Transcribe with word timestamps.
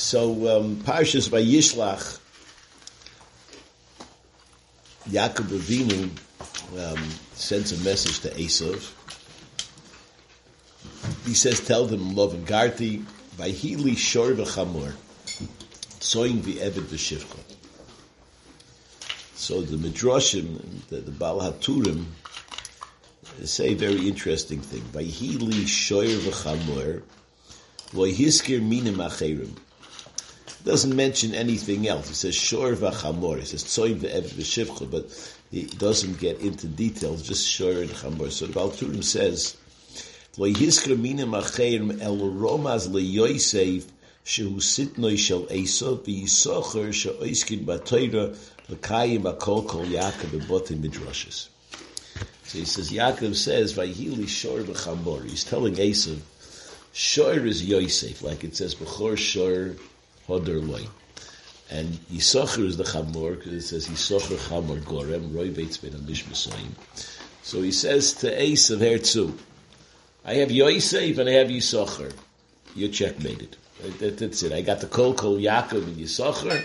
So 0.00 0.56
um, 0.56 0.76
Parshas 0.76 1.28
Vayishlach, 1.28 2.18
Yaakov 5.10 5.58
Avinu 5.58 6.10
um, 6.80 7.10
sends 7.34 7.72
a 7.72 7.84
message 7.84 8.20
to 8.20 8.30
Esav. 8.30 8.94
He 11.26 11.34
says, 11.34 11.60
"Tell 11.60 11.84
them 11.84 12.16
love 12.16 12.32
and 12.32 12.46
garti 12.46 13.04
by 13.36 13.50
Hili 13.50 13.94
Shor 13.94 14.32
v'Chamor, 14.32 14.94
Tzoyin 16.00 16.38
v'Eved 16.38 16.88
v'Shivcha." 16.88 17.56
So 19.34 19.60
the 19.60 19.76
Midrashim, 19.76 20.88
the, 20.88 20.96
the 20.96 21.10
Baal 21.10 21.40
Haturim, 21.40 22.06
say 23.44 23.72
a 23.72 23.74
very 23.74 24.08
interesting 24.08 24.62
thing. 24.62 24.82
By 24.94 25.04
Hili 25.04 25.68
Shor 25.68 26.04
v'Chamor, 26.04 27.02
Loihiskir 27.92 28.66
Minim 28.66 28.96
Acherim 28.96 29.56
doesn't 30.64 30.94
mention 30.94 31.34
anything 31.34 31.88
else. 31.88 32.08
He 32.08 32.14
says 32.14 32.34
shor 32.34 32.72
v'chamor. 32.74 33.38
He 33.38 33.46
says 33.46 33.64
tzoyin 33.64 34.00
ve'ev 34.00 34.24
v'shivcha, 34.24 34.90
but 34.90 35.34
he 35.50 35.64
doesn't 35.64 36.18
get 36.18 36.40
into 36.40 36.66
details. 36.66 37.22
Just 37.22 37.48
shor 37.48 37.70
and 37.70 37.90
chamor. 37.90 38.30
So 38.30 38.46
the 38.46 38.52
Baal 38.52 38.70
Turim 38.70 39.02
says 39.02 39.56
lo 40.36 40.48
yiskra 40.48 40.98
minim 40.98 41.30
acherim 41.30 42.00
el 42.00 42.18
romaz 42.18 42.88
leyosev 42.88 43.84
shehu 44.24 44.56
sitnoi 44.56 45.18
shel 45.18 45.46
Esav 45.46 46.04
v'yisocher 46.04 46.92
she'oiskin 46.92 47.64
b'toira 47.64 48.36
l'kayim 48.68 49.22
akol 49.22 49.66
kol 49.66 49.84
Yaakov 49.84 50.40
b'botim 50.40 50.82
midrashes. 50.82 51.48
So 52.44 52.58
he 52.58 52.64
says 52.64 52.90
Yaakov 52.90 53.34
says 53.34 53.74
vayhili 53.74 54.28
shor 54.28 54.60
v'chamor. 54.60 55.24
He's 55.28 55.44
telling 55.44 55.74
Esav 55.74 56.18
shor 56.92 57.46
is 57.46 57.64
Yosef, 57.64 58.22
like 58.22 58.44
it 58.44 58.56
says 58.56 58.74
b'chor 58.74 59.16
shor 59.16 59.76
Hodor 60.28 60.66
loy. 60.66 60.86
And 61.70 61.88
Yisachar 62.12 62.64
is 62.64 62.76
the 62.76 62.84
Chamor, 62.84 63.36
because 63.36 63.52
it 63.52 63.62
says 63.62 63.88
Yisachar 63.88 64.36
Chamor 64.48 64.80
Gorem, 64.82 65.34
Roy 65.34 65.50
Beitz 65.50 65.80
Ben 65.80 65.92
Mishmasayim. 65.92 66.72
So 67.42 67.62
he 67.62 67.72
says 67.72 68.12
to 68.14 68.42
Ace 68.42 68.70
of 68.70 68.80
Herzu, 68.80 69.36
I 70.24 70.34
have 70.34 70.50
Yosef 70.50 71.18
and 71.18 71.28
I 71.28 71.32
have 71.32 71.48
Yisachar. 71.48 72.12
You're 72.74 72.90
checkmated. 72.90 73.56
That, 73.98 74.18
that's 74.18 74.42
it. 74.42 74.52
I 74.52 74.60
got 74.60 74.80
the 74.80 74.86
Kol 74.86 75.14
Kol 75.14 75.38
Yaakov 75.38 75.84
and 75.84 75.96
Yisachar, 75.96 76.64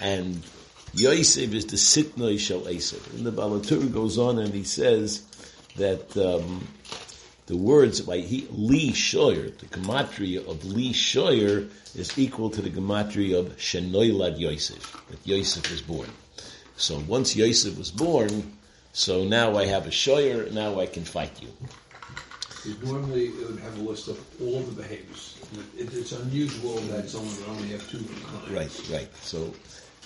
and 0.00 0.42
Yosef 0.94 1.52
is 1.52 1.66
the 1.66 1.76
Sitnoi 1.76 2.38
Shel 2.38 2.60
Esav. 2.62 3.14
And 3.14 3.24
the 3.26 3.32
Balatur 3.32 3.92
goes 3.92 4.18
on 4.18 4.38
and 4.38 4.52
he 4.52 4.64
says 4.64 5.22
that 5.76 6.16
um, 6.16 6.66
the 7.46 7.56
words 7.56 8.00
by 8.00 8.18
he 8.18 8.46
Li 8.50 8.92
Shoyer, 8.92 9.56
the 9.58 9.66
gematria 9.66 10.46
of 10.46 10.64
Li 10.64 10.92
Shoyer 10.92 11.68
is 11.94 12.16
equal 12.18 12.50
to 12.50 12.62
the 12.62 12.70
gematria 12.70 13.38
of 13.38 13.56
Shenoilad 13.56 14.38
Yosef, 14.38 14.96
that 15.10 15.26
Yosef 15.26 15.70
was 15.70 15.82
born. 15.82 16.08
So 16.76 16.98
once 17.08 17.36
Yosef 17.36 17.76
was 17.76 17.90
born, 17.90 18.52
so 18.92 19.24
now 19.24 19.56
I 19.56 19.66
have 19.66 19.86
a 19.86 19.90
Shoyer, 19.90 20.50
now 20.52 20.80
I 20.80 20.86
can 20.86 21.04
fight 21.04 21.42
you. 21.42 21.48
Normally, 22.84 23.26
it 23.26 23.50
would 23.50 23.58
have 23.60 23.76
a 23.76 23.82
list 23.82 24.06
of 24.06 24.18
all 24.40 24.60
the 24.60 24.82
behaviors. 24.82 25.36
It, 25.76 25.92
it's 25.92 26.12
unusual 26.12 26.76
that 26.92 27.10
someone 27.10 27.34
would 27.36 27.48
only 27.48 27.68
have 27.68 27.90
two. 27.90 28.04
Right, 28.54 28.70
right. 28.90 29.08
So 29.16 29.52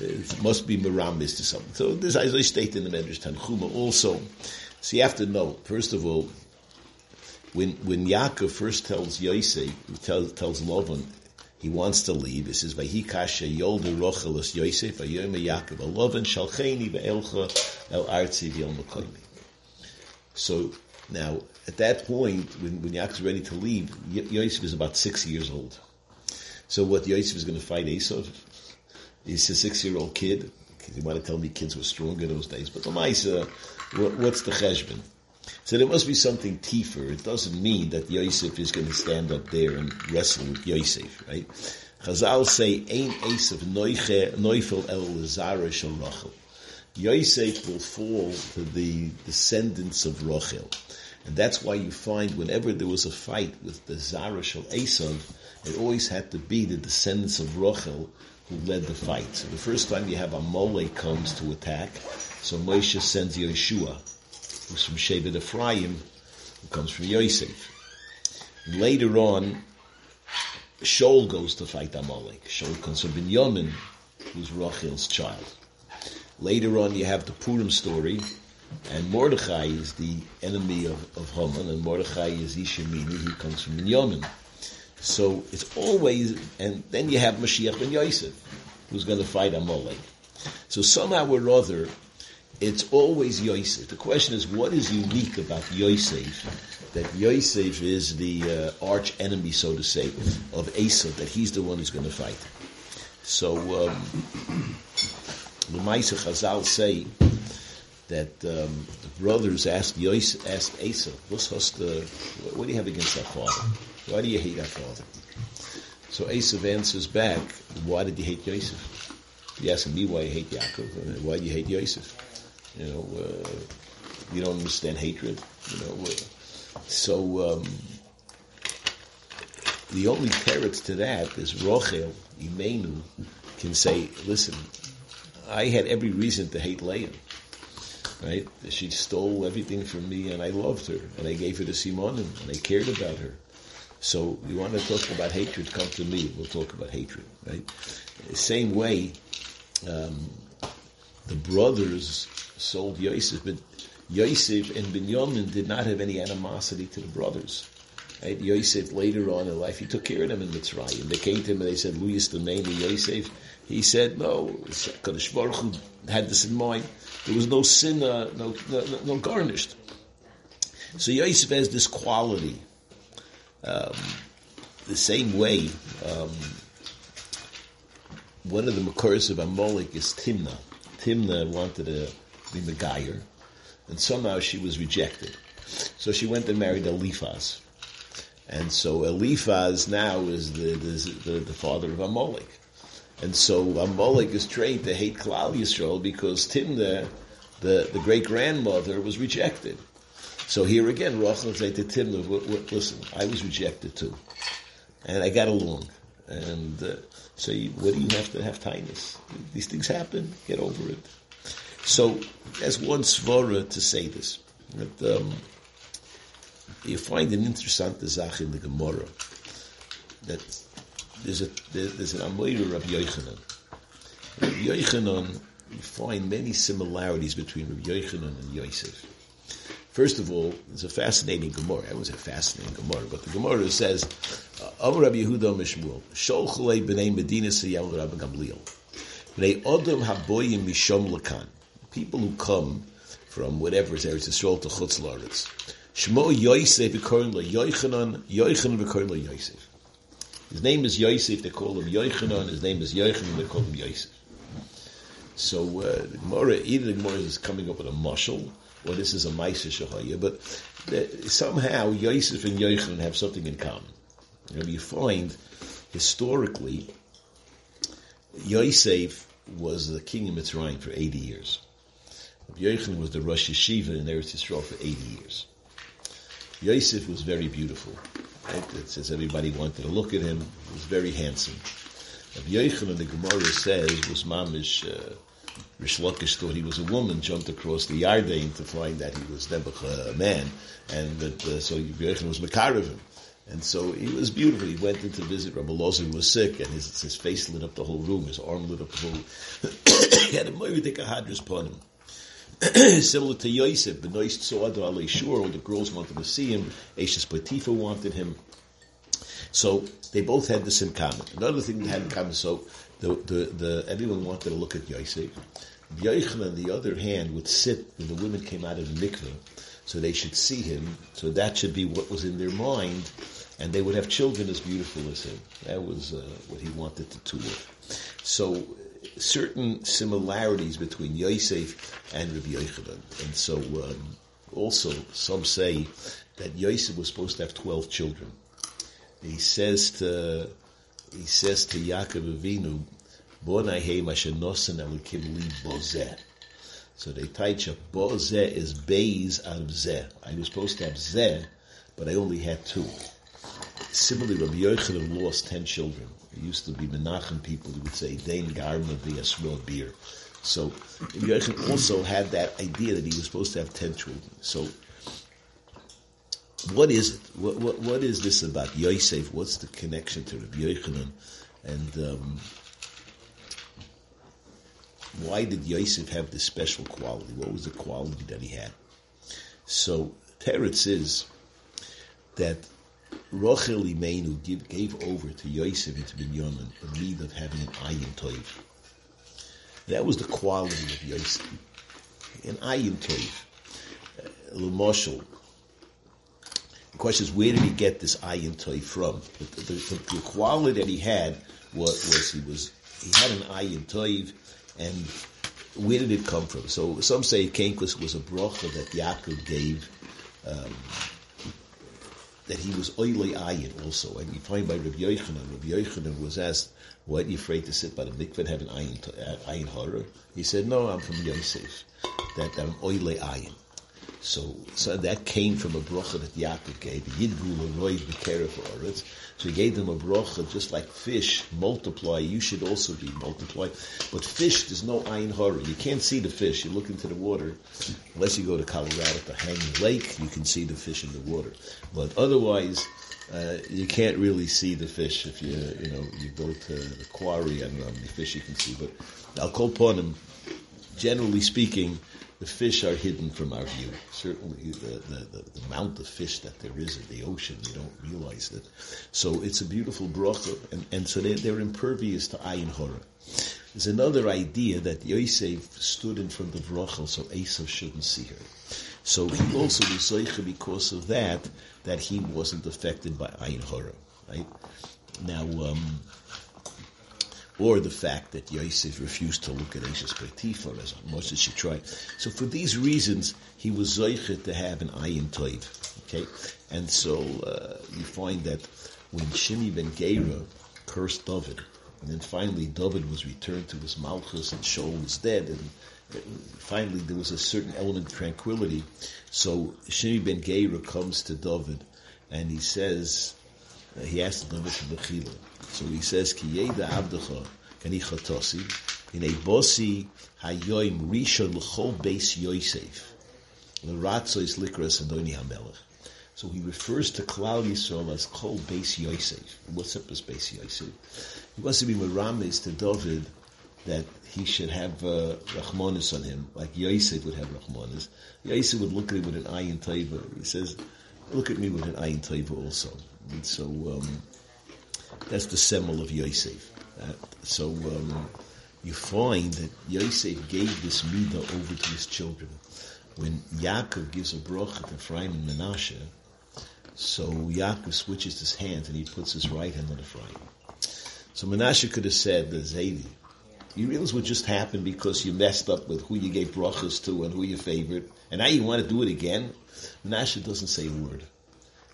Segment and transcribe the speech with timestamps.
[0.01, 1.75] it must be Miramis to something.
[1.75, 4.21] So this, as I state in the Medrash Tanchuma also,
[4.81, 6.31] so you have to know, first of all,
[7.53, 11.05] when when Yaakov first tells Yosef, tells, tells Lavan,
[11.59, 12.47] he wants to leave.
[12.47, 19.09] He says, "Vayikasha yoldu rochelos Yosef vayom Yaakov Lavan shalcheni ve'elcha el artzi v'el
[20.35, 20.73] So
[21.11, 25.51] now, at that point, when, when Yaakov's ready to leave, Yosef is about six years
[25.51, 25.79] old.
[26.69, 28.29] So what Yosef is going to fight Esav?
[29.25, 30.51] He's a six-year-old kid.
[30.95, 33.47] You might have told me kids were stronger those days, but the Maisa, uh,
[34.01, 35.01] what, what's the cheshbon?
[35.67, 37.11] So there must be something tifer.
[37.11, 41.27] It doesn't mean that Yosef is going to stand up there and wrestle with Yosef,
[41.27, 41.45] right?
[42.05, 46.33] Chazal say, "Ein Esav noifel el lezara shel Rachel."
[46.95, 50.71] Yosef will fall to the descendants of Rachel,
[51.25, 55.19] and that's why you find whenever there was a fight with the Zara shel Esav,
[55.65, 58.09] it always had to be the descendants of Rachel
[58.49, 59.35] who led the fight.
[59.35, 61.91] So the first time you have Amalek comes to attack,
[62.41, 63.99] so Moshe sends Yeshua
[64.69, 65.97] who's from Shevet Ephraim,
[66.63, 67.73] who comes from Yosef.
[68.69, 69.63] Later on,
[70.83, 72.45] Shaul goes to fight Amalek.
[72.45, 73.71] Shaul comes from Binyamin,
[74.33, 75.55] who's Rachel's child.
[76.39, 78.21] Later on, you have the Purim story,
[78.91, 83.79] and Mordechai is the enemy of, of Haman, and Mordechai is Ishemini, he comes from
[83.79, 84.27] Binyamin.
[85.01, 88.35] So it's always, and then you have Mashiach ben Yosef,
[88.91, 89.99] who's going to fight Amalek.
[90.69, 91.89] So somehow or other,
[92.61, 93.89] it's always Yosef.
[93.89, 96.93] The question is, what is unique about Yosef?
[96.95, 100.07] That Yosef is the uh, arch enemy, so to say,
[100.55, 102.39] of Esav, that he's the one who's going to fight.
[103.23, 103.97] So, um,
[105.71, 107.07] the Maisa Chazal say
[108.09, 111.51] that um, the brothers asked Yosef, asked Esav, what's
[112.55, 113.69] what do you have against our father?
[114.09, 115.05] Why do you hate our father?
[116.09, 117.41] So Esav answers back,
[117.85, 119.59] why did you hate Yosef?
[119.61, 121.21] He asked me why you hate Yaakov.
[121.23, 122.15] Why do you hate Yosef?
[122.77, 123.49] You know, uh,
[124.33, 125.41] you don't understand hatred.
[125.71, 127.65] You know, uh, so um,
[129.93, 133.01] the only parrots to that is Rochel Imenu
[133.59, 134.55] can say, "Listen,
[135.49, 137.11] I had every reason to hate Leah.
[138.23, 138.49] Right?
[138.71, 142.19] She stole everything from me, and I loved her, and I gave her to Simon,
[142.19, 143.35] and I cared about her.
[144.01, 145.73] So you want to talk about hatred?
[145.73, 146.33] Come to me.
[146.37, 147.25] We'll talk about hatred.
[147.47, 147.71] Right?
[148.35, 149.13] Same way."
[149.89, 150.31] Um,
[151.27, 153.57] the brothers sold Yosef, but
[154.09, 157.69] Yosef and Binyamin did not have any animosity to the brothers.
[158.23, 158.41] Right?
[158.41, 161.03] Yosef later on in life, he took care of them in Mitzrayim.
[161.09, 163.31] They came to him and they said, Luyas the name of Yosef.
[163.67, 164.47] He said, no,
[165.03, 165.73] Kadosh Baruch Hu
[166.09, 166.85] had this in mind.
[167.27, 169.75] There was no sin, uh, no, no, no, garnished.
[170.99, 172.59] So Yosef has this quality.
[173.65, 173.93] Um,
[174.87, 175.69] the same way,
[176.09, 176.31] um,
[178.45, 180.57] one of the Makars of Amalek is Timnah.
[180.99, 182.09] Timnah wanted to
[182.61, 183.21] be Megayer,
[183.89, 185.37] and somehow she was rejected.
[185.99, 187.61] So she went and married Eliphaz.
[188.49, 192.49] And so Eliphaz now is the, the, the, the father of Amalek.
[193.23, 197.09] And so Amalek is trained to hate Klal Yisrael because Timnah,
[197.61, 199.79] the, the great grandmother, was rejected.
[200.47, 204.15] So here again, Rachel said to Timnah, listen, I was rejected too.
[205.07, 205.89] And I got along.
[206.29, 206.97] And uh,
[207.37, 209.19] so you, what do you have to have kindness?
[209.55, 210.99] These things happen, get over it.
[211.87, 212.19] So,
[212.59, 214.41] there's one svara to say this,
[214.75, 215.33] that um,
[216.85, 219.07] you find an interesting zach in the Gemara
[220.27, 220.43] that
[221.23, 223.39] there's a there's an Amoira Rabbi Yochanan.
[224.41, 225.41] Rabbi Yochanan,
[225.71, 229.07] you find many similarities between Rabbi Yochanan and Yosef.
[229.93, 231.85] First of all, there's a fascinating Gemara.
[231.89, 234.05] It was a fascinating Gemara, but the Gemara says,
[234.83, 238.59] "Abu Rabbi Yehuda Mishmuel, Sholchalei b'nei Medina Siyal Rabbi Gamliel,
[239.37, 241.47] b'nei Odom haboyim mishom lakan."
[241.97, 242.83] People who come
[243.31, 245.49] from whatever is Eretz Yisrael to Chutz Laretz.
[245.95, 249.67] Shmo Yosef lo Yochanan v'korin lo Yosef.
[250.51, 253.75] His name is Yosef, they call him Yochanan, his name is Yochanan, they call him
[253.75, 254.11] Yosef.
[255.37, 258.51] So uh, the Gemara, either the Gemara is coming up with a mushal,
[258.87, 260.39] or this is a Maisa Shahaya, but
[260.89, 263.89] the, somehow Yosef and Yochanan have something in common.
[264.55, 265.35] You, you find,
[265.93, 266.91] historically,
[268.45, 269.27] Yosef
[269.57, 271.61] was the king of Mitzrayim for 80 years.
[272.55, 275.47] Yochanan was the Rosh Yeshiva in Eretz Yisrael for 80 years.
[276.63, 277.93] Yosef was very beautiful.
[278.49, 278.75] Right?
[278.75, 280.39] It says everybody wanted to look at him.
[280.39, 281.57] He was very handsome.
[282.35, 284.85] Rabbi Yochanan, the Gemara says, was mamish.
[284.87, 285.15] Uh,
[285.79, 289.33] Rish Lakish thought he was a woman, jumped across the Yarden to find that he
[289.33, 290.47] was Nebuch, a man,
[290.93, 292.99] and that uh, so Rabbi Yochanan was Makaravim.
[293.49, 294.67] And so he was beautiful.
[294.67, 297.75] He went in to visit Rabbi Lozer was sick, and his, his face lit up
[297.75, 298.27] the whole room.
[298.27, 300.21] His arm lit up the whole.
[300.31, 301.81] he had a Moiridik Hadris upon him.
[303.01, 304.71] Similar to Yosef, the nice Shur, all
[305.49, 308.35] the girls wanted to see him, Ashes Potifa wanted him.
[309.53, 311.21] So they both had this in common.
[311.37, 312.65] Another thing they had in common, so
[313.01, 315.31] the, the, the, everyone wanted to look at Yosef.
[315.97, 319.33] Yochanan, on the other hand, would sit when the women came out of mikveh,
[319.85, 320.97] so they should see him.
[321.13, 323.11] So that should be what was in their mind,
[323.59, 325.39] and they would have children as beautiful as him.
[325.67, 327.53] That was uh, what he wanted to tour.
[328.23, 328.67] So
[329.17, 333.01] certain similarities between Yosef and Rabbi Yochanan.
[333.25, 334.17] And so um,
[334.53, 335.87] also some say
[336.37, 338.31] that Yosef was supposed to have 12 children.
[339.23, 340.49] He says to,
[341.13, 342.83] he says to Yaakov Avinu,
[343.47, 343.63] so
[347.13, 350.11] they teach up Bozeh is Beis out of Zeh.
[350.25, 351.45] I was supposed to have Zeh,
[351.95, 352.85] but I only had two.
[353.93, 356.09] Similarly, Rabbi Yochanan lost ten children.
[356.37, 359.93] It used to be Menachem people who would say, Dain Garma be a beer.
[360.43, 360.69] So
[361.19, 364.31] Yochanan also had that idea that he was supposed to have ten children.
[364.41, 364.69] So
[366.73, 367.21] what is it?
[367.37, 369.33] What, what, what is this about Yosef?
[369.33, 371.11] What's the connection to Rabbi Yochanan?
[371.65, 372.41] And um,
[375.23, 377.33] why did Yosef have this special quality?
[377.33, 378.71] What was the quality that he had?
[379.65, 381.27] So Teretz is
[382.37, 382.59] that
[383.33, 387.67] Rochel Imenu gave, gave over to Yosef and to Binyamin the need of having an
[387.67, 388.59] ayin toiv.
[389.89, 391.47] That was the quality of Yosef.
[392.45, 393.45] An ayin toiv.
[394.53, 395.25] L'moshel.
[396.93, 399.21] The question is, where did he get this ayin toiv from?
[399.39, 401.37] The, the, the, quality that he had
[401.75, 404.33] was, was he was he had an ayin toiv,
[404.79, 406.69] and where did it come from?
[406.69, 409.89] So some say Kenkus was a bracha that Yaakov gave
[410.47, 410.75] um,
[412.47, 414.19] that he was oily ayin also.
[414.19, 416.71] And you find by Rabbi Yochanan, Rabbi Yochanan was asked,
[417.07, 419.67] why are you afraid to sit by the mikveh and have an ayin, uh, ayin
[419.67, 420.05] horror?
[420.35, 421.85] He said, no, I'm from Yosef,
[422.37, 423.53] that I'm oily ayin.
[424.21, 427.03] So, so that came from a bracha that Yaakov gave.
[427.03, 429.05] Yidgu l'roiv b'keref ha'aretz.
[429.39, 432.19] So he gave them a bracha, just like fish multiply.
[432.19, 433.71] You should also be multiplied.
[434.13, 435.61] But fish, there's no ayin horror.
[435.61, 436.65] You can't see the fish.
[436.65, 437.55] You look into the water,
[438.15, 441.21] unless you go to Colorado to Hanging Lake, you can see the fish in the
[441.31, 441.53] water.
[441.95, 442.85] But otherwise,
[443.33, 447.05] uh, you can't really see the fish if you you know you go to the
[447.13, 447.63] quarry.
[447.63, 448.91] I don't know how many fish you can see, but
[449.41, 450.15] I'll call upon him.
[450.97, 451.99] Generally speaking,
[452.39, 453.89] the fish are hidden from our view.
[454.13, 457.93] Certainly, the, the, the, amount of fish that there is in the ocean, we don't
[458.03, 458.65] realize that.
[459.13, 463.01] So it's a beautiful bracha, and, and so they're, they're impervious to ayin horror.
[463.73, 468.43] There's another idea that Yosef stood in front of Rachel so Esav shouldn't see her.
[469.03, 471.49] So he also was because of that,
[471.85, 473.95] that he wasn't affected by ayin horror.
[474.29, 474.47] Right?
[475.25, 476.01] Now, um,
[477.59, 481.53] or the fact that Yosef refused to look at Ashes Potiphar as much as she
[481.53, 481.87] tried.
[482.19, 485.65] So for these reasons, he was Zoichet to have an ayin toiv.
[486.05, 486.27] Okay?
[486.71, 488.61] And so uh, you find that
[489.11, 490.43] when Shimi ben Gera
[490.87, 491.61] cursed David,
[492.01, 496.23] And then finally, David was returned to his Malchus, and Shaul was dead, and
[496.59, 498.85] finally there was a certain element of tranquility.
[499.31, 501.83] So Shimi ben Geira comes to David,
[502.31, 503.35] and he says,
[503.99, 505.35] uh, he asks David to Bechila.
[505.73, 507.47] So he says, Ki yeda abdecha,
[507.81, 510.07] kani chatosi, in a bosi
[510.43, 513.15] hayoim rishon l'chol beis Yosef,
[513.85, 515.77] l'ratzois likras adoni hamelech.
[516.37, 519.59] So he refers to Klal Yisrael as Kol Beis Yosef.
[519.73, 520.91] What's up as Beis Yosef?
[521.57, 523.25] He wants to be Meramis to David
[523.87, 528.09] that he should have uh, Rachmanis on him, like Yosef would have Rachmanis.
[528.45, 530.23] Yosef would look at him with an eye in taiva.
[530.37, 530.77] He says,
[531.33, 532.95] look at me with an eye in taiva also.
[533.31, 534.23] And so um,
[535.29, 536.71] that's the symbol of Yosef.
[537.01, 538.29] Uh, so um,
[538.83, 542.49] you find that Yosef gave this midah over to his children.
[543.17, 545.97] When Yaakov gives a bracha to Ephraim and Menashe,
[546.95, 550.39] so Yaakov switches his hands and he puts his right hand on Ephraim.
[551.35, 553.05] So Menashe could have said, the Zaydi,
[553.75, 557.25] you realize what just happened because you messed up with who you gave brachas to
[557.25, 559.53] and who you favored, and now you want to do it again?
[560.07, 561.25] Menashe doesn't say a word.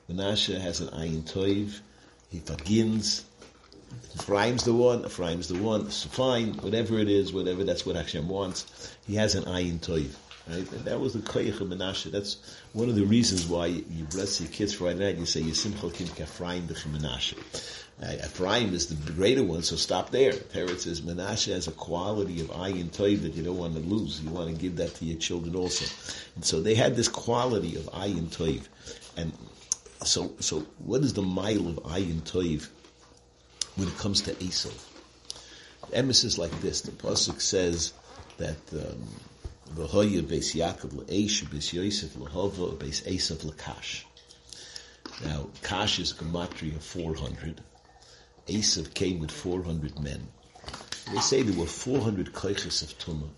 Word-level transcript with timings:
Menashe 0.09 0.61
has 0.61 0.81
an 0.81 0.89
ayin 0.89 1.23
toiv, 1.23 1.81
he 2.33 2.41
begins, 2.41 3.25
Ephraim's 4.15 4.65
the 4.65 4.73
one, 4.73 5.05
Ephraim's 5.05 5.49
the 5.49 5.59
one, 5.59 5.83
it's 5.83 6.05
fine, 6.05 6.55
whatever 6.55 6.99
it 6.99 7.09
is, 7.09 7.33
whatever, 7.33 7.63
that's 7.63 7.85
what 7.85 7.95
Hashem 7.95 8.27
wants. 8.27 8.97
He 9.07 9.15
has 9.17 9.35
an 9.35 9.45
ayin 9.45 9.79
toiv. 9.79 10.15
Right? 10.49 10.71
And 10.73 10.85
that 10.87 10.99
was 10.99 11.13
the 11.13 11.21
koyach 11.21 11.61
of 11.61 11.69
Menashe. 11.69 12.11
That's 12.11 12.39
one 12.73 12.89
of 12.89 12.97
the 12.97 13.05
reasons 13.05 13.47
why 13.47 13.67
you 13.67 14.05
bless 14.11 14.41
your 14.41 14.51
kids 14.51 14.75
Friday 14.75 14.99
night. 14.99 15.17
You 15.17 15.27
say 15.27 15.41
Yisimchal 15.41 15.95
Kim 15.95 16.09
Kafraim 16.09 16.63
Menashe. 16.63 17.37
Uh, 18.03 18.15
Ephraim 18.15 18.75
is 18.75 18.87
the 18.87 19.13
greater 19.13 19.45
one, 19.45 19.63
so 19.63 19.77
stop 19.77 20.11
there. 20.11 20.33
Teretz 20.33 20.81
says 20.81 21.03
Menashe 21.03 21.53
has 21.53 21.69
a 21.69 21.73
quality 21.73 22.41
of 22.41 22.49
ayin 22.49 22.91
toiv 22.91 23.23
that 23.23 23.35
you 23.35 23.45
don't 23.45 23.59
want 23.59 23.75
to 23.75 23.81
lose. 23.81 24.21
You 24.21 24.31
want 24.31 24.49
to 24.49 24.61
give 24.61 24.77
that 24.77 24.95
to 24.97 25.05
your 25.05 25.19
children 25.19 25.55
also. 25.55 25.85
And 26.35 26.45
so 26.45 26.61
they 26.61 26.75
had 26.75 26.97
this 26.97 27.09
quality 27.09 27.77
of 27.77 27.85
ayin 27.93 28.27
toiv. 28.35 28.67
And 29.17 29.33
so, 30.05 30.33
so 30.41 30.61
what 30.79 31.03
is 31.03 31.15
the 31.15 31.23
mile 31.23 31.69
of 31.69 31.77
ayin 31.85 32.21
toiv 32.23 32.69
when 33.77 33.89
it 33.89 33.99
comes 33.99 34.23
to 34.23 34.43
Esau? 34.43 34.71
The 35.91 35.97
emes 35.97 36.25
is 36.25 36.39
like 36.39 36.59
this. 36.61 36.83
The 36.83 36.93
pasuk 36.93 37.41
says 37.41 37.93
that. 38.39 38.59
Um, 38.73 39.07
V'hoya 39.75 40.21
beis 40.23 40.55
Yaakov 40.55 40.93
le'esh 40.93 41.45
beis 41.45 41.73
Yosef 41.73 42.13
lehova 42.17 42.77
beis 42.77 43.03
Esav 43.05 43.39
lekash. 43.39 44.05
Now, 45.25 45.49
Kash 45.63 45.99
is 45.99 46.13
a 46.13 46.17
gematria 46.17 46.77
of 46.77 46.85
400. 46.85 47.63
Esav 48.49 48.93
came 48.93 49.19
with 49.19 49.31
400 49.31 49.99
men. 49.99 50.29
They 51.11 51.21
say 51.21 51.43
there 51.43 51.59
were 51.59 51.67
400 51.67 52.35
koiches 52.35 52.83
of 52.83 52.99
Tumah. 52.99 53.31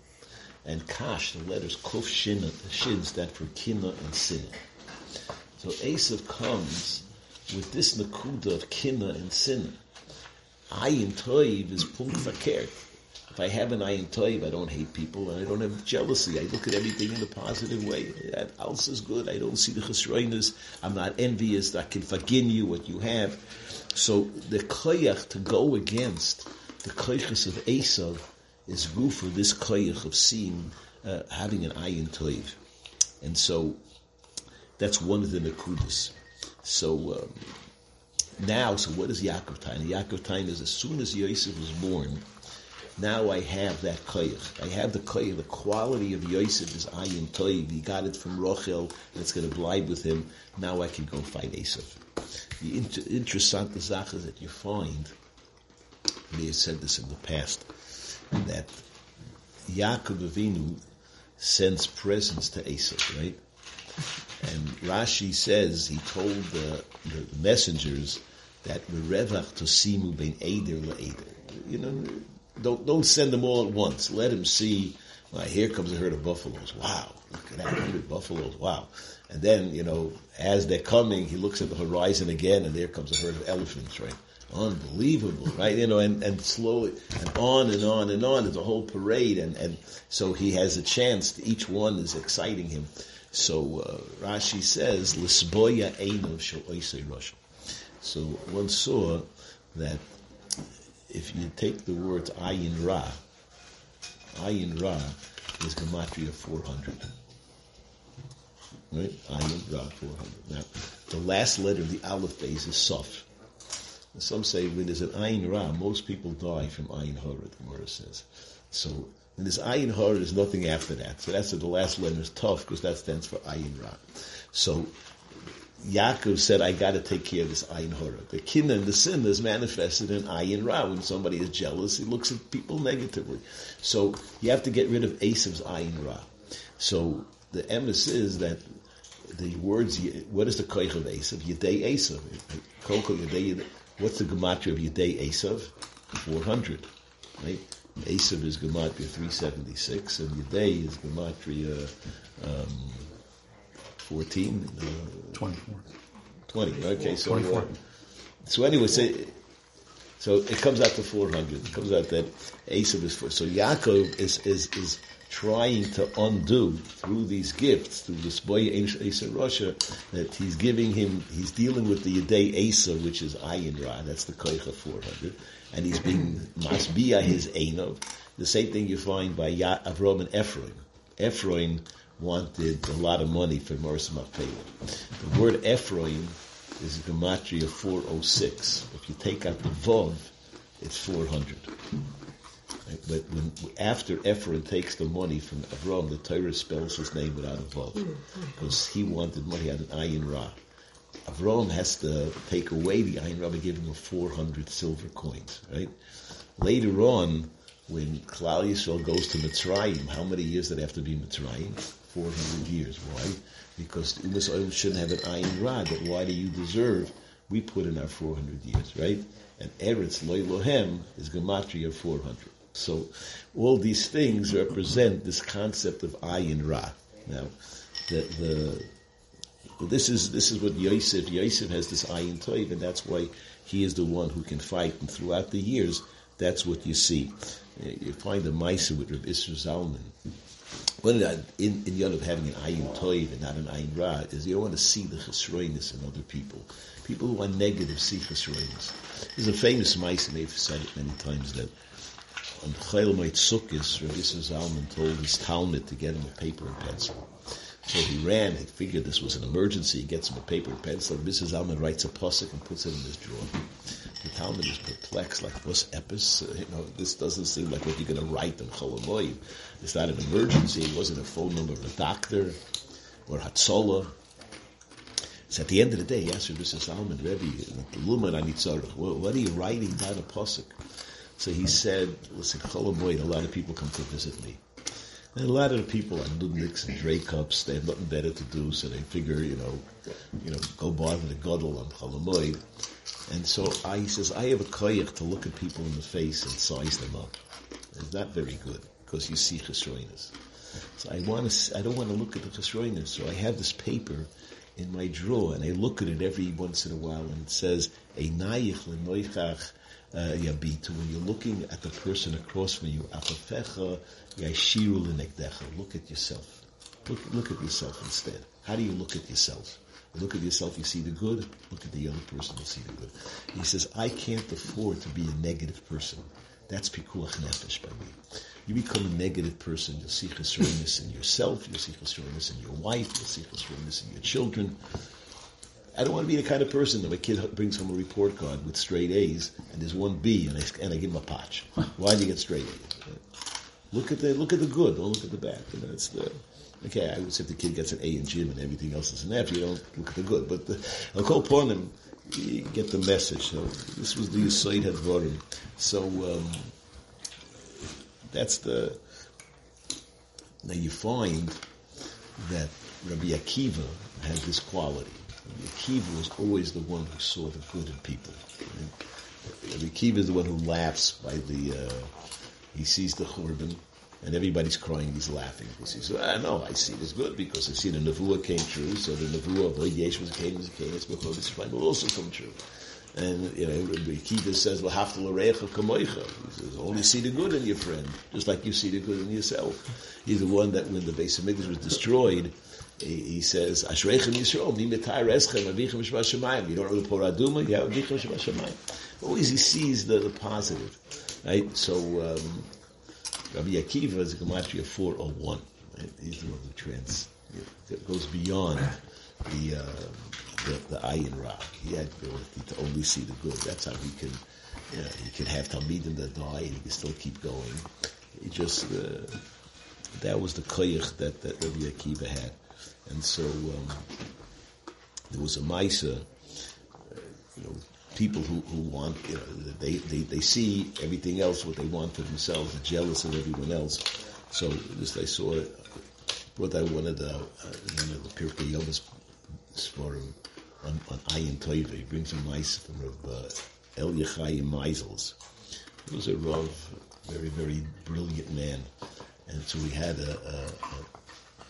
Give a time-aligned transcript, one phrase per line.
[0.65, 4.45] And Kash, the letters Kof Shin, Shin stand for Kina and Sin.
[5.57, 7.03] So Esav comes
[7.55, 9.73] with this Nakuda of Kina and Sin.
[10.69, 12.69] Ayin Toiv is Punk Fakert.
[13.35, 16.39] If I have an ayin toiv, I don't hate people and I don't have jealousy.
[16.39, 18.03] I look at everything in a positive way.
[18.31, 19.27] That else is good.
[19.27, 20.55] I don't see the chesroinus.
[20.81, 21.75] I'm not envious.
[21.75, 23.37] I can forgive you what you have.
[23.93, 26.47] So the koyach to go against
[26.83, 28.21] the koyachas of Esav
[28.69, 30.71] is for this koyach of seeing,
[31.03, 32.53] uh, having an ayin toiv.
[33.21, 33.75] And so
[34.77, 36.11] that's one of the nakudas.
[36.63, 37.33] So um,
[38.45, 39.87] now, so what is Yaakov Tain?
[39.87, 42.19] Yaakov Tain is as soon as Yosef was born,
[42.97, 44.63] now I have that koyach.
[44.63, 45.37] I have the koyach.
[45.37, 47.69] The quality of Yosef is ayin toiv.
[47.69, 50.29] He got it from Rochel, and it's going to glide with him.
[50.57, 51.83] Now I can go fight Esav.
[52.61, 55.09] The inter- interesting zach is that you find,
[56.37, 57.65] may have said this in the past,
[58.31, 58.65] that
[59.69, 60.77] Yaakov Avinu
[61.37, 63.37] sends presents to Esav, right?
[64.43, 68.19] And Rashi says he told the, the messengers
[68.63, 71.33] that revach to simu ben eder le'eder.
[71.67, 72.03] You know,
[72.61, 74.11] don't don't send them all at once.
[74.11, 74.97] Let him see.
[75.31, 76.75] Well, here comes a herd of buffaloes.
[76.75, 78.55] Wow, look at that hundred buffaloes.
[78.55, 78.87] Wow.
[79.29, 82.87] And then you know, as they're coming, he looks at the horizon again, and there
[82.87, 83.99] comes a herd of elephants.
[83.99, 84.13] Right.
[84.53, 85.75] Unbelievable, right?
[85.75, 88.43] You know, and, and slowly, and on and on and on.
[88.43, 91.39] There's a whole parade, and, and so he has a chance.
[91.43, 92.85] Each one is exciting him.
[93.35, 96.61] So uh, Rashi says, "Lisboya einov shel
[97.09, 97.33] Rosh."
[97.99, 98.21] So
[98.55, 99.21] one saw
[99.75, 99.99] that
[101.09, 103.03] if you take the words ayin ra,
[104.35, 104.95] ayin ra
[105.65, 106.95] is gematria 400.
[108.93, 109.11] Right?
[109.27, 110.51] Ayin ra 400.
[110.51, 110.61] Now,
[111.09, 113.25] the last letter of the aleph base is sof.
[114.17, 117.85] Some say when there's an ayin ra, most people die from ayin hara, the Gemara
[117.85, 118.23] says.
[118.71, 121.21] So, when this ayin hara, is nothing after that.
[121.21, 123.91] So that's the last letter is tough because that stands for ayin ra.
[124.51, 124.85] So,
[125.87, 128.19] Yaakov said, I got to take care of this ayin hora.
[128.29, 130.87] The kin and the sin is manifested in ayin ra.
[130.87, 133.39] When somebody is jealous, he looks at people negatively.
[133.81, 136.17] So you have to get rid of Asav's ayin ra.
[136.77, 138.59] So the emes is that
[139.37, 139.99] the words,
[140.31, 141.37] what is the koich of Asav?
[141.39, 142.21] Yedei Asav.
[143.97, 145.61] What's the gematria of Yedei Asav?
[146.07, 146.85] 400.
[147.43, 147.59] Right?
[148.01, 151.89] Asav is gematria 376 and Yedei is gematria
[152.43, 152.67] um,
[153.97, 154.69] 14?
[154.77, 154.83] Uh,
[155.33, 155.75] 24.
[156.47, 157.61] 20, okay, so, 24.
[157.61, 157.65] uh,
[158.45, 159.07] so anyway, so,
[160.19, 161.65] so it comes out to 400.
[161.65, 162.25] It comes out that
[162.67, 163.29] Esav is four.
[163.29, 164.99] So Yaakov is, is, is
[165.29, 169.75] trying to undo through these gifts, through this boy Asa Russia,
[170.13, 174.25] that he's giving him, he's dealing with the Yedei Asa, which is Ayin Ra, that's
[174.25, 175.35] the Koich of 400.
[175.75, 177.97] And he's being masbia his Einov.
[178.37, 180.71] The same thing you find by ya- Avram and Ephron.
[181.17, 181.81] Ephron
[182.19, 184.47] wanted a lot of money for Morris Machpelah.
[185.33, 186.27] The word Ephron
[186.83, 188.87] is a gematria 406.
[188.95, 190.13] If you take out the Vav,
[190.81, 191.57] it's 400.
[193.07, 197.57] But when after Ephron takes the money from Avram, the Torah spells his name without
[197.57, 197.93] a Vav.
[197.93, 198.41] Hmm.
[198.51, 200.49] Because he wanted money out of Ayin Ra.
[201.27, 205.89] Avram has to take away the Ayin Ra by giving him 400 silver coins, right?
[206.59, 207.49] Later on,
[207.87, 211.79] when Klal Yisrael goes to Mitzrayim, how many years did it have to be Mitzrayim?
[212.13, 212.97] 400 years.
[212.97, 213.31] Why?
[213.77, 217.11] Because Umas Oil shouldn't have an Ayin Ra, but why do you deserve?
[217.49, 219.19] We put in our 400 years, right?
[219.59, 222.37] And Eretz Loy Lohem is Gematria 400.
[222.73, 223.07] So
[223.55, 226.89] all these things represent this concept of Ayin Ra.
[227.27, 227.47] Now,
[228.09, 228.83] the, the
[229.81, 233.27] this is this is what Yosef Yosef has this ayin toiv, and that's why
[233.65, 234.95] he is the one who can fight.
[234.99, 236.01] And throughout the years,
[236.37, 237.31] that's what you see.
[237.83, 239.99] You find the Maisa with Reb Isser Zalman.
[241.01, 243.97] One the, uh, in in Yod of having an ayin toiv and not an ayin
[243.97, 246.61] ra is you don't want to see the chesroinus in other people.
[247.03, 248.93] People who are negative see chesroinus.
[249.35, 251.69] There's a famous and they've said it many times that
[252.63, 256.65] on Chayil Moed Sukkis, Reb Isser Zalman told his Talmud to get him a paper
[256.65, 257.27] and pencil.
[257.87, 260.81] So he ran, he figured this was an emergency, he gets him a paper and
[260.81, 261.53] pencil, And Mrs.
[261.53, 263.37] Alman writes a pusik and puts it in his drawer.
[264.23, 266.41] The Talmud is perplexed, like, what's epis?
[266.41, 269.35] Uh, you know, this doesn't seem like what you're going to write in Cholamoyim.
[269.83, 272.51] It's not an emergency, it wasn't a phone number of a doctor
[273.27, 274.07] or Hatzola.
[275.49, 276.81] So at the end of the day, he asked Mrs.
[276.81, 277.45] Salman, Rebbe,
[278.03, 280.65] Luman Anitzarach, what are you writing down a pusik?
[281.37, 284.57] So he said, listen, Cholamoyim, a lot of people come to visit me.
[285.35, 287.63] And a lot of the people are nudniks and Dre cups.
[287.63, 289.79] They have nothing better to do, so they figure, you know,
[290.45, 292.57] you know, go bother the gadol on Chalamoy.
[293.33, 296.01] And so I, he says, I have a koyach to look at people in the
[296.01, 297.35] face and size them up.
[297.97, 300.31] It's not very good because you see chesroinus.
[300.97, 303.07] So I want to, I don't want to look at the chesroinus.
[303.07, 304.27] So I have this paper
[304.77, 307.49] in my drawer and I look at it every once in a while and it
[307.49, 309.71] says, a nayich lenoichach
[310.15, 310.89] uh, yabitu.
[310.89, 313.01] When you're looking at the person across from you.
[315.77, 316.61] Look at yourself.
[317.09, 318.39] Look, look at yourself instead.
[318.63, 319.77] How do you look at yourself?
[320.15, 321.45] You look at yourself, you see the good.
[321.71, 323.11] Look at the other person, you see the good.
[323.53, 326.23] He says, I can't afford to be a negative person.
[326.67, 328.11] That's pikuach nefesh by me.
[328.65, 332.71] You become a negative person, you'll see chesroinus in yourself, you'll see chesroinus in your
[332.71, 334.75] wife, you'll see chesroinus in your children.
[335.97, 337.93] I don't want to be the kind of person that my kid brings home a
[337.93, 341.15] report card with straight A's and there's one B and I, and I give him
[341.15, 341.65] a patch.
[341.97, 343.05] Why did you get straight A's?
[343.93, 345.61] Look at the look at the good, don't look at the bad.
[345.73, 346.29] You know, it's the
[346.87, 347.13] okay.
[347.15, 349.23] I would say if the kid gets an A in gym and everything else is
[349.23, 350.49] an F, you don't look at the good.
[350.49, 351.91] But the, I'll call upon them.
[352.35, 353.51] You get the message.
[353.51, 353.61] So
[353.97, 355.39] this was the Yisoid Hadvarim.
[355.77, 356.51] So um,
[358.33, 358.97] that's the.
[360.65, 361.47] Now you find
[362.49, 362.67] that
[363.07, 363.85] Rabbi Akiva
[364.23, 365.11] had this quality.
[365.65, 368.33] Akiva was always the one who saw the good in people.
[369.71, 371.87] Rabbi Akiva is the one who laughs by the.
[371.87, 371.93] Uh,
[372.75, 373.75] he sees the churban,
[374.25, 375.13] and everybody's crying.
[375.13, 377.99] He's laughing because he says, "I know, I see this good because I see the
[377.99, 378.95] nevuah came true.
[378.95, 380.93] So the nevuah of Yesh was came was came.
[380.93, 382.51] It's before this will also come true."
[383.17, 387.29] And you know, Rabbi Akiva says, "Well, haftal arecha kamoicha." He says, "Only see the
[387.29, 390.71] good in your friend, just like you see the good in yourself." He's the one
[390.73, 392.51] that when the base of Mikdash was destroyed,
[392.99, 397.67] he, he says, "Ashreichem Yisrael, mi metar eschem avichem shvashamayim." You don't know the poraduma,
[397.67, 399.23] you have avichem shvashamayim.
[399.23, 400.97] Always he sees the, the positive,
[401.45, 401.75] right?
[401.75, 402.63] So um,
[403.53, 405.61] Rabbi Akiva is gematria four oh one.
[405.97, 406.09] Right?
[406.21, 407.29] He's the one who trans
[407.89, 408.79] it goes beyond
[409.45, 409.77] the.
[409.77, 410.07] Uh,
[410.65, 411.55] the, the ayin ra.
[411.83, 413.53] He had the ability to only see the good.
[413.61, 414.31] That's how he can,
[414.91, 417.75] you know, he can have talmidim that die and he can still keep going.
[418.43, 419.21] He just, uh,
[420.21, 422.51] that was the koyach that, that Rabbi Akiva had.
[423.09, 423.87] And so, um,
[425.31, 427.19] there was a Maisa, uh,
[427.57, 427.75] you know,
[428.15, 429.43] people who, who want, you know,
[429.79, 433.71] they, they, they see everything else, what they want for themselves, are jealous of everyone
[433.71, 433.99] else.
[434.51, 435.59] So, just I saw,
[436.55, 439.01] brought out one of the, uh, one of the Pirkei Yomas
[439.73, 440.33] Svarim,
[440.85, 441.91] on, on Ayin Toiva.
[441.91, 443.49] He brings a nice from Rav uh,
[443.97, 445.33] El Yechayim Meisels.
[446.09, 446.69] He was a Rav,
[447.27, 448.79] very, very brilliant man.
[449.47, 451.14] And so we had a, a, a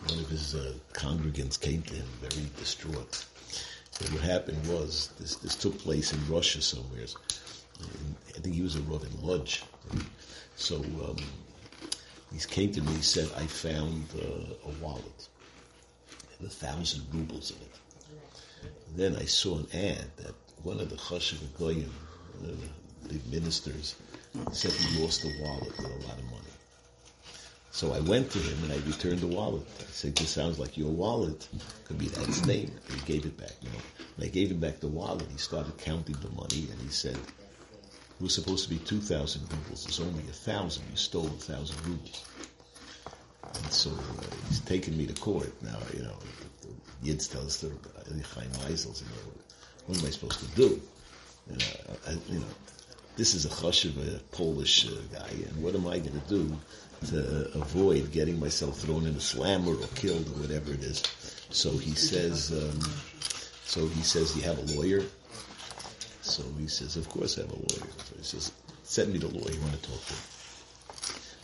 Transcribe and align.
one 0.08 0.18
of 0.18 0.28
his 0.28 0.54
uh, 0.54 0.72
congregants 0.92 1.60
came 1.60 1.82
to 1.82 1.94
him 1.94 2.06
very 2.20 2.48
distraught. 2.56 3.24
And 4.00 4.10
what 4.10 4.22
happened 4.22 4.66
was, 4.66 5.10
this, 5.18 5.36
this 5.36 5.56
took 5.56 5.78
place 5.78 6.12
in 6.12 6.20
Russia 6.28 6.60
somewhere. 6.60 7.06
I 8.36 8.40
think 8.40 8.54
he 8.54 8.62
was 8.62 8.76
a 8.76 8.80
Rav 8.82 9.04
in 9.04 9.26
Lodz. 9.26 9.62
So 10.56 10.76
um, 10.76 11.16
he 12.32 12.38
came 12.40 12.72
to 12.72 12.82
me, 12.82 12.92
he 12.92 13.02
said, 13.02 13.30
I 13.36 13.46
found 13.46 14.04
uh, 14.14 14.68
a 14.68 14.84
wallet. 14.84 15.28
A 16.44 16.48
thousand 16.48 17.06
rubles 17.12 17.50
in 17.50 17.56
it. 17.56 18.70
Then 18.94 19.16
I 19.16 19.24
saw 19.24 19.58
an 19.58 19.66
ad 19.72 20.04
that 20.18 20.34
one 20.62 20.80
of 20.80 20.90
the 20.90 20.96
Chashiv 20.96 21.38
Goyim, 21.58 21.92
uh, 22.44 22.48
the 23.08 23.18
ministers, 23.30 23.96
said 24.52 24.72
he 24.72 25.02
lost 25.02 25.24
a 25.24 25.30
wallet 25.40 25.76
with 25.76 25.86
a 25.86 26.06
lot 26.06 26.18
of 26.18 26.24
money. 26.24 26.55
So 27.76 27.92
I 27.92 28.00
went 28.00 28.30
to 28.30 28.38
him 28.38 28.56
and 28.64 28.72
I 28.72 28.76
returned 28.86 29.18
the 29.18 29.26
wallet. 29.26 29.66
I 29.78 29.92
said, 29.92 30.16
"This 30.16 30.30
sounds 30.30 30.58
like 30.58 30.78
your 30.78 30.90
wallet. 30.90 31.46
Could 31.84 31.98
be 31.98 32.06
that's 32.06 32.46
name." 32.46 32.72
And 32.88 32.98
he 32.98 33.12
gave 33.12 33.26
it 33.26 33.36
back. 33.36 33.52
You 33.60 33.68
know, 33.68 33.82
when 34.16 34.26
I 34.26 34.30
gave 34.30 34.50
him 34.50 34.60
back 34.60 34.80
the 34.80 34.88
wallet, 34.88 35.26
he 35.30 35.36
started 35.36 35.76
counting 35.76 36.16
the 36.22 36.30
money 36.30 36.68
and 36.70 36.80
he 36.80 36.88
said, 36.88 37.18
"It 37.18 38.22
was 38.22 38.32
supposed 38.32 38.64
to 38.64 38.70
be 38.70 38.78
two 38.78 39.02
thousand 39.02 39.42
rubles. 39.52 39.84
It's 39.84 40.00
only 40.00 40.22
a 40.22 40.38
thousand. 40.48 40.84
You 40.90 40.96
stole 40.96 41.26
a 41.26 41.42
thousand 41.50 41.76
rubles." 41.86 42.24
And 43.44 43.70
so 43.70 43.90
uh, 43.90 44.36
he's 44.48 44.60
taken 44.60 44.96
me 44.96 45.06
to 45.06 45.20
court. 45.20 45.52
Now, 45.62 45.78
you 45.92 46.02
know, 46.02 46.16
the, 46.62 46.68
Yids 47.04 47.30
tell 47.30 47.44
us 47.44 47.58
the 47.58 47.68
Chaim 47.68 48.50
you 48.70 48.76
know, 49.12 49.26
what 49.84 49.98
am 49.98 50.06
I 50.06 50.10
supposed 50.16 50.40
to 50.40 50.46
do? 50.56 50.80
You 51.50 51.56
know, 51.58 51.66
I, 52.08 52.12
you 52.32 52.38
know 52.38 52.46
this 53.16 53.34
is 53.34 53.46
a 53.46 53.48
chashiv, 53.48 53.96
a 54.14 54.18
Polish 54.36 54.86
uh, 54.86 54.90
guy, 55.12 55.30
and 55.30 55.62
what 55.62 55.74
am 55.74 55.86
I 55.86 55.98
going 55.98 56.20
to 56.20 56.28
do 56.28 56.56
to 57.10 57.50
avoid 57.58 58.12
getting 58.12 58.38
myself 58.38 58.78
thrown 58.78 59.06
in 59.06 59.14
a 59.14 59.20
slammer 59.20 59.74
or 59.74 59.86
killed 59.94 60.26
or 60.28 60.40
whatever 60.40 60.72
it 60.72 60.82
is? 60.82 61.02
So 61.50 61.70
he 61.70 61.94
says, 61.94 62.52
um, 62.52 62.80
so 63.64 63.86
he 63.86 64.02
says, 64.02 64.36
you 64.36 64.42
have 64.42 64.58
a 64.58 64.76
lawyer? 64.76 65.02
So 66.22 66.42
he 66.58 66.66
says, 66.66 66.96
of 66.96 67.08
course 67.08 67.38
I 67.38 67.42
have 67.42 67.52
a 67.52 67.56
lawyer. 67.56 67.90
So 68.04 68.16
he 68.16 68.24
says, 68.24 68.52
send 68.82 69.12
me 69.12 69.18
the 69.18 69.28
lawyer, 69.28 69.52
you 69.52 69.60
want 69.60 69.80
to 69.80 69.90
talk 69.90 70.04
to. 70.06 70.14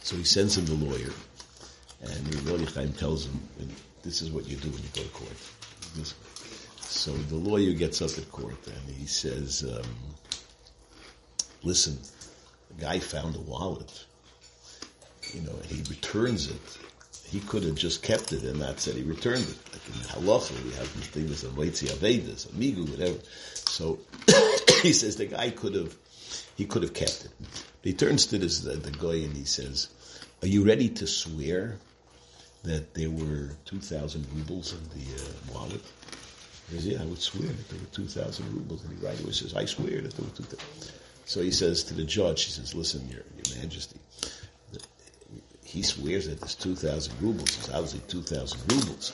So 0.03 0.17
he 0.17 0.25
sends 0.25 0.59
him 0.59 0.67
the 0.67 0.85
lawyer, 0.85 1.13
and 2.03 2.27
the 2.27 2.51
lawyer 2.51 2.67
tells 2.93 3.27
him, 3.27 3.41
this 4.03 4.23
is 4.23 4.31
what 4.31 4.49
you 4.49 4.57
do 4.57 4.69
when 4.69 4.83
you 4.83 4.89
go 4.95 5.03
to 5.03 5.09
court. 5.11 5.37
This, 5.95 6.15
so 6.81 7.13
the 7.13 7.37
lawyer 7.37 7.73
gets 7.73 8.03
up 8.03 8.11
at 8.19 8.31
court 8.31 8.67
and 8.67 8.97
he 8.97 9.07
says, 9.07 9.65
um, 9.65 9.87
listen, 11.63 11.99
the 12.69 12.83
guy 12.85 12.99
found 12.99 13.37
a 13.37 13.41
wallet, 13.41 14.05
you 15.35 15.41
know, 15.43 15.55
he 15.67 15.83
returns 15.89 16.51
it. 16.51 16.79
He 17.25 17.41
could 17.41 17.63
have 17.65 17.77
just 17.77 18.03
kept 18.03 18.33
it 18.33 18.43
and 18.43 18.59
not 18.61 18.79
said 18.81 18.95
he 18.95 19.03
returned 19.03 19.43
it. 19.43 19.57
Like 19.73 19.87
in 19.87 20.23
halacha, 20.23 20.65
we 20.65 20.73
have 20.73 20.95
these 20.95 21.07
things 21.07 21.45
of 21.45 21.53
Waitzi 21.53 21.89
Avedas, 21.89 22.47
Amigu, 22.49 22.89
whatever. 22.91 23.19
So 23.55 23.99
he 24.83 24.93
says 24.93 25.17
the 25.17 25.27
guy 25.27 25.51
could 25.51 25.75
have, 25.75 25.97
he 26.57 26.67
could 26.67 26.83
have 26.83 26.93
kept 26.93 27.25
it. 27.25 27.31
He 27.83 27.95
turns 27.95 28.27
to 28.27 28.39
this, 28.39 28.61
the, 28.61 28.75
the 28.75 28.91
guy 28.91 29.25
and 29.25 29.37
he 29.37 29.45
says, 29.45 29.89
are 30.43 30.49
you 30.49 30.65
ready 30.65 30.89
to 30.89 31.07
swear 31.07 31.79
that 32.65 32.95
there 32.95 33.11
were 33.11 33.51
2,000 33.65 34.27
rubles 34.35 34.73
in 34.73 34.83
the 34.91 35.23
uh, 35.23 35.55
wallet? 35.55 35.83
He 36.69 36.77
says, 36.77 36.87
yeah, 36.87 37.03
I 37.03 37.07
would 37.07 37.21
swear 37.21 37.49
that 37.49 37.69
there 37.69 37.79
were 37.79 37.87
2,000 37.87 38.55
rubles. 38.55 38.85
And 38.85 38.99
he 38.99 39.05
right 39.05 39.21
away 39.21 39.33
says, 39.33 39.55
I 39.55 39.65
swear 39.65 40.01
that 40.01 40.13
there 40.15 40.25
were 40.25 40.37
2,000. 40.37 40.59
So 41.25 41.41
he 41.41 41.51
says 41.51 41.85
to 41.85 41.95
the 41.95 42.05
judge, 42.05 42.45
he 42.45 42.51
says, 42.51 42.75
listen, 42.75 43.09
your, 43.09 43.23
your 43.37 43.59
majesty, 43.63 43.99
he 45.73 45.83
swears 45.83 46.29
that 46.29 46.39
there's 46.41 46.55
2,000 46.55 47.15
rubles. 47.21 47.57
It's 47.57 47.71
obviously 47.71 48.01
2,000 48.09 48.61
rubles. 48.73 49.13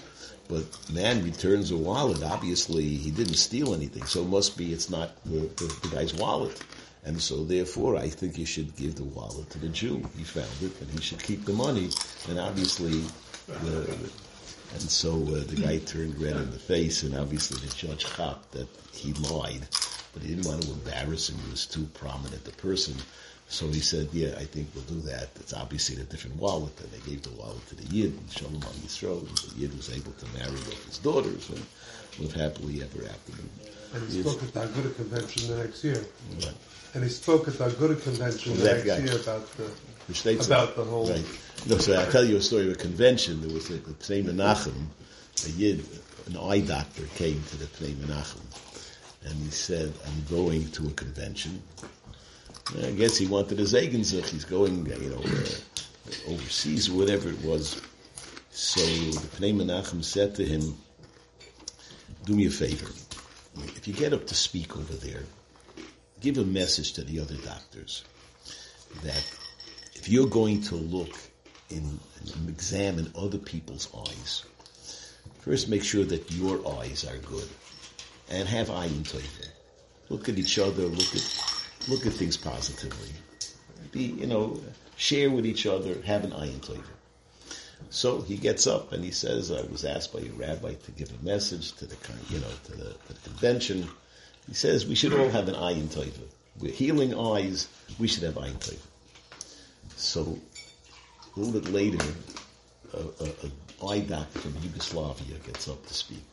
But 0.49 0.65
man 0.91 1.23
returns 1.23 1.71
a 1.71 1.77
wallet. 1.77 2.23
Obviously, 2.23 2.83
he 2.83 3.11
didn't 3.11 3.35
steal 3.35 3.75
anything. 3.75 4.05
So 4.07 4.23
it 4.23 4.29
must 4.29 4.57
be 4.57 4.73
it's 4.73 4.91
not 4.91 5.23
the, 5.25 5.41
the, 5.57 5.79
the 5.83 5.95
guy's 5.95 6.15
wallet. 6.15 6.61
And 7.05 7.21
so 7.21 7.45
therefore, 7.45 7.97
I 7.97 8.09
think 8.09 8.39
you 8.39 8.47
should 8.47 8.75
give 8.77 8.97
the 8.97 9.05
wallet 9.05 9.51
to 9.51 9.59
the 9.59 9.69
Jew. 9.69 10.03
He 10.17 10.25
found 10.25 10.49
it, 10.61 10.81
and 10.81 10.91
he 10.91 11.01
should 11.01 11.23
keep 11.23 11.45
the 11.45 11.53
money. 11.53 11.91
And 12.29 12.41
obviously, 12.41 13.03
the, 13.47 14.11
and 14.73 14.83
so 14.83 15.13
uh, 15.13 15.45
the 15.45 15.61
guy 15.63 15.79
turned 15.79 16.21
red 16.21 16.37
in 16.37 16.51
the 16.51 16.59
face, 16.59 17.05
and 17.05 17.15
obviously 17.15 17.67
the 17.67 17.75
judge 17.75 18.05
thought 18.05 18.51
that 18.53 18.69
he 18.93 19.13
lied, 19.13 19.67
but 20.13 20.23
he 20.23 20.35
didn't 20.35 20.47
want 20.47 20.63
to 20.63 20.73
embarrass 20.73 21.31
him. 21.31 21.39
He 21.45 21.51
was 21.51 21.67
too 21.67 21.89
prominent 21.95 22.49
a 22.49 22.53
person. 22.53 22.97
So 23.51 23.67
he 23.69 23.81
said, 23.81 24.11
yeah, 24.13 24.35
I 24.37 24.45
think 24.45 24.69
we'll 24.75 24.85
do 24.85 25.01
that. 25.09 25.31
It's 25.37 25.55
obviously 25.55 25.97
in 25.97 26.03
a 26.03 26.05
different 26.05 26.37
wallet, 26.37 26.79
and 26.81 26.91
they 26.93 27.11
gave 27.11 27.23
the 27.23 27.31
wallet 27.31 27.67
to 27.69 27.77
the 27.77 27.95
Yid, 27.95 28.13
and 28.13 28.31
Shalom 28.31 28.57
on 28.57 28.63
and 28.63 28.83
the 28.85 29.53
Yid 29.57 29.75
was 29.75 29.91
able 29.91 30.13
to 30.13 30.27
marry 30.39 30.51
both 30.51 30.85
his 30.85 30.99
daughters, 30.99 31.49
and 31.49 31.65
live 32.19 32.35
happily 32.35 32.83
ever 32.83 33.09
after. 33.09 33.33
And 33.95 34.11
he 34.11 34.23
spoke 34.23 34.43
at 34.43 34.53
the 34.53 34.61
Aguda 34.61 34.95
convention 34.97 35.49
the 35.49 35.65
next 35.65 35.83
year. 35.83 36.05
Right. 36.41 36.55
And 36.93 37.05
he 37.05 37.09
spoke 37.09 37.49
at 37.49 37.55
the 37.55 37.71
Aguda 37.71 38.03
convention 38.03 38.53
Well, 38.53 38.61
the 38.61 38.75
next 38.75 38.85
guy. 38.85 38.99
year 38.99 39.17
about 39.17 39.49
the 39.57 40.15
states 40.15 40.47
about 40.47 40.77
the 40.77 40.85
whole. 40.85 41.09
Right. 41.09 41.25
No, 41.67 41.79
so 41.79 41.99
I'll 41.99 42.11
tell 42.13 42.25
you 42.25 42.37
a 42.37 42.41
story 42.43 42.67
of 42.67 42.73
a 42.73 42.79
convention. 42.79 43.41
There 43.41 43.53
was 43.53 43.71
a, 43.71 43.75
the 43.75 43.95
Pnei 43.95 44.25
Menachem, 44.25 44.87
a 45.47 45.51
Yid, 45.51 45.87
an 46.27 46.37
eye 46.37 46.61
doctor 46.61 47.05
came 47.17 47.43
to 47.43 47.57
the 47.57 47.65
Pnei 47.65 47.95
Menachem, 47.95 48.45
and 49.25 49.35
he 49.37 49.51
said, 49.51 49.93
I'm 50.07 50.37
going 50.37 50.71
to 50.73 50.89
a 50.89 50.91
convention. 50.91 51.63
I 52.77 52.91
guess 52.91 53.17
he 53.17 53.27
wanted 53.27 53.61
a 53.61 53.65
Zegenzich. 53.65 54.29
He's 54.29 54.45
going, 54.45 54.87
you 54.87 55.11
know, 55.11 55.23
uh, 55.23 56.33
overseas 56.33 56.91
whatever 56.91 57.31
it 57.31 57.43
was. 57.43 57.81
So 58.51 58.81
the 58.81 59.27
Pnei 59.37 59.55
Menachem 59.55 60.05
said 60.05 60.35
to 60.35 60.45
him, 60.45 60.77
do 62.25 62.35
me 62.35 62.47
a 62.47 62.51
favor. 62.51 62.91
If 63.77 63.89
you 63.89 63.95
get 63.95 64.13
up 64.13 64.27
to 64.27 64.35
speak 64.35 64.77
over 64.77 64.93
there, 64.95 65.23
give 66.21 66.37
a 66.37 66.45
message 66.45 66.93
to 66.95 67.05
the 67.05 67.21
other 67.21 67.37
doctors 67.37 68.05
that 69.03 69.25
if 69.95 70.09
you're 70.09 70.29
going 70.29 70.63
to 70.63 70.75
look 70.75 71.17
in 71.71 71.99
and 72.21 72.49
examine 72.49 73.11
other 73.17 73.39
people's 73.39 73.89
eyes, 73.97 74.45
first 75.41 75.69
make 75.69 75.85
sure 75.85 76.05
that 76.05 76.31
your 76.33 76.61
eyes 76.81 77.05
are 77.05 77.17
good 77.19 77.49
and 78.31 78.47
have 78.47 78.71
eye 78.71 78.87
in. 78.87 79.05
Look 80.11 80.29
at 80.29 80.39
each 80.39 80.59
other, 80.59 80.83
look 80.83 81.15
at 81.15 81.58
look 81.89 82.07
at 82.07 82.13
things 82.13 82.37
positively. 82.37 83.11
Be 83.93 84.03
you 84.03 84.27
know, 84.27 84.61
share 84.97 85.31
with 85.31 85.47
each 85.47 85.67
other, 85.67 86.01
have 86.03 86.25
an 86.25 86.33
eye 86.33 86.49
tova. 86.61 86.83
So 87.91 88.21
he 88.21 88.37
gets 88.37 88.67
up 88.67 88.93
and 88.93 89.05
he 89.05 89.11
says, 89.11 89.51
I 89.51 89.63
was 89.63 89.85
asked 89.85 90.13
by 90.13 90.21
a 90.21 90.31
rabbi 90.31 90.75
to 90.75 90.91
give 90.93 91.11
a 91.11 91.25
message 91.25 91.73
to 91.77 91.87
the 91.87 91.97
you 92.29 92.39
know, 92.41 92.51
to 92.65 92.73
the, 92.73 92.91
to 93.07 93.13
the 93.15 93.21
convention. 93.31 93.89
He 94.47 94.55
says 94.55 94.87
we 94.87 94.95
should 94.95 95.15
all 95.15 95.29
have 95.29 95.49
an 95.49 95.55
eye 95.55 95.73
in 95.73 95.89
tova. 95.89 96.27
We're 96.59 96.73
healing 96.73 97.15
eyes, 97.19 97.69
we 97.99 98.09
should 98.09 98.25
have 98.25 98.37
eye 98.39 98.49
in 98.49 98.55
tova. 98.55 98.79
So 99.97 100.39
a 101.37 101.41
little 101.41 101.61
bit 101.61 101.73
later, 101.73 102.05
a 102.95 103.87
eye 103.87 104.01
doctor 104.01 104.39
from 104.41 104.57
Yugoslavia 104.63 105.39
gets 105.47 105.69
up 105.69 105.87
to 105.87 105.95
speak. 105.95 106.25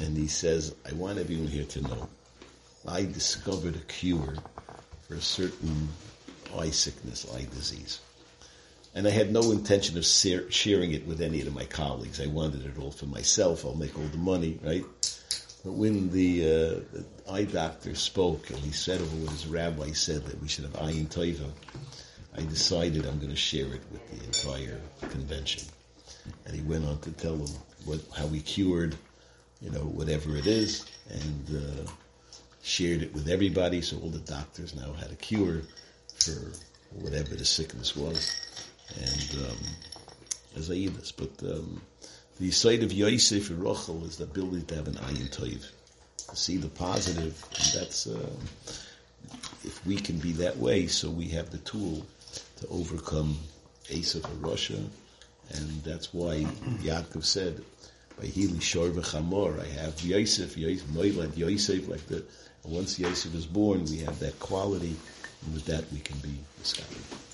And 0.00 0.16
he 0.16 0.26
says, 0.26 0.74
I 0.88 0.92
want 0.94 1.18
everyone 1.18 1.48
here 1.48 1.64
to 1.64 1.80
know, 1.82 2.08
I 2.88 3.04
discovered 3.04 3.76
a 3.76 3.80
cure 3.80 4.34
for 5.08 5.14
a 5.14 5.20
certain 5.20 5.88
eye 6.56 6.70
sickness, 6.70 7.26
eye 7.34 7.46
disease. 7.52 8.00
And 8.94 9.06
I 9.06 9.10
had 9.10 9.32
no 9.32 9.50
intention 9.50 9.98
of 9.98 10.06
sharing 10.06 10.92
it 10.92 11.06
with 11.06 11.20
any 11.20 11.40
of 11.42 11.52
my 11.54 11.64
colleagues. 11.64 12.20
I 12.20 12.26
wanted 12.26 12.64
it 12.64 12.78
all 12.80 12.92
for 12.92 13.06
myself. 13.06 13.64
I'll 13.64 13.74
make 13.74 13.98
all 13.98 14.04
the 14.04 14.16
money, 14.16 14.58
right? 14.62 14.84
But 15.64 15.72
when 15.72 16.10
the, 16.10 16.42
uh, 16.42 16.80
the 16.92 17.04
eye 17.28 17.44
doctor 17.44 17.94
spoke 17.94 18.50
and 18.50 18.58
he 18.60 18.70
said 18.70 19.00
over 19.00 19.16
what 19.16 19.32
his 19.32 19.46
rabbi 19.46 19.90
said 19.90 20.24
that 20.26 20.40
we 20.40 20.48
should 20.48 20.64
have 20.64 20.74
ayin 20.74 21.08
tova, 21.08 21.50
I 22.36 22.42
decided 22.42 23.04
I'm 23.04 23.18
going 23.18 23.30
to 23.30 23.36
share 23.36 23.66
it 23.66 23.82
with 23.90 24.18
the 24.18 24.24
entire 24.24 24.80
convention. 25.10 25.64
And 26.44 26.54
he 26.54 26.62
went 26.62 26.86
on 26.86 27.00
to 27.00 27.10
tell 27.12 27.36
them 27.36 27.54
what, 27.84 28.00
how 28.16 28.26
we 28.26 28.40
cured, 28.40 28.94
you 29.60 29.70
know, 29.70 29.80
whatever 29.80 30.36
it 30.36 30.46
is, 30.46 30.86
and 31.10 31.56
uh, 31.56 31.90
shared 32.66 33.02
it 33.02 33.14
with 33.14 33.28
everybody. 33.28 33.80
So 33.80 33.98
all 33.98 34.10
the 34.10 34.18
doctors 34.18 34.74
now 34.74 34.92
had 34.92 35.12
a 35.12 35.16
cure 35.16 35.62
for 36.18 36.52
whatever 36.90 37.34
the 37.34 37.44
sickness 37.44 37.94
was, 37.94 38.34
and 38.98 39.44
um, 39.46 39.58
as 40.56 40.70
I 40.70 40.74
this. 40.86 41.12
But 41.12 41.30
um, 41.42 41.80
the 42.40 42.50
side 42.50 42.82
of 42.82 42.92
Yosef 42.92 43.50
and 43.50 43.62
Rachel 43.62 44.04
is 44.04 44.16
the 44.16 44.24
ability 44.24 44.66
to 44.66 44.74
have 44.74 44.88
an 44.88 44.94
ayin 44.94 45.30
toiv, 45.34 45.70
to 46.28 46.36
see 46.36 46.56
the 46.56 46.68
positive, 46.68 47.42
and 47.54 47.80
that's. 47.80 48.06
Uh, 48.06 48.30
if 49.64 49.84
we 49.84 49.96
can 49.96 50.18
be 50.18 50.32
that 50.32 50.56
way, 50.56 50.86
so 50.86 51.10
we 51.10 51.28
have 51.28 51.50
the 51.50 51.58
tool 51.58 52.06
to 52.58 52.68
overcome 52.68 53.36
Asaph 53.90 54.24
of 54.24 54.42
Russia, 54.42 54.78
and 55.52 55.82
that's 55.82 56.14
why 56.14 56.44
Yaakov 56.82 57.24
said, 57.24 57.62
by 58.18 58.26
Hili 58.26 58.62
Shor 58.62 58.88
v'Chamor, 58.90 59.60
I 59.60 59.66
have 59.80 60.00
Yosef, 60.00 60.56
Yosef, 60.56 61.36
Yosef, 61.36 61.88
like 61.88 62.06
that. 62.06 62.24
Once 62.68 62.98
Yosef 62.98 63.34
is 63.34 63.46
born, 63.46 63.84
we 63.84 63.98
have 63.98 64.18
that 64.18 64.38
quality, 64.40 64.96
and 65.44 65.54
with 65.54 65.64
that 65.66 65.84
we 65.92 66.00
can 66.00 66.18
be 66.18 66.34
Miskabel. 66.60 67.25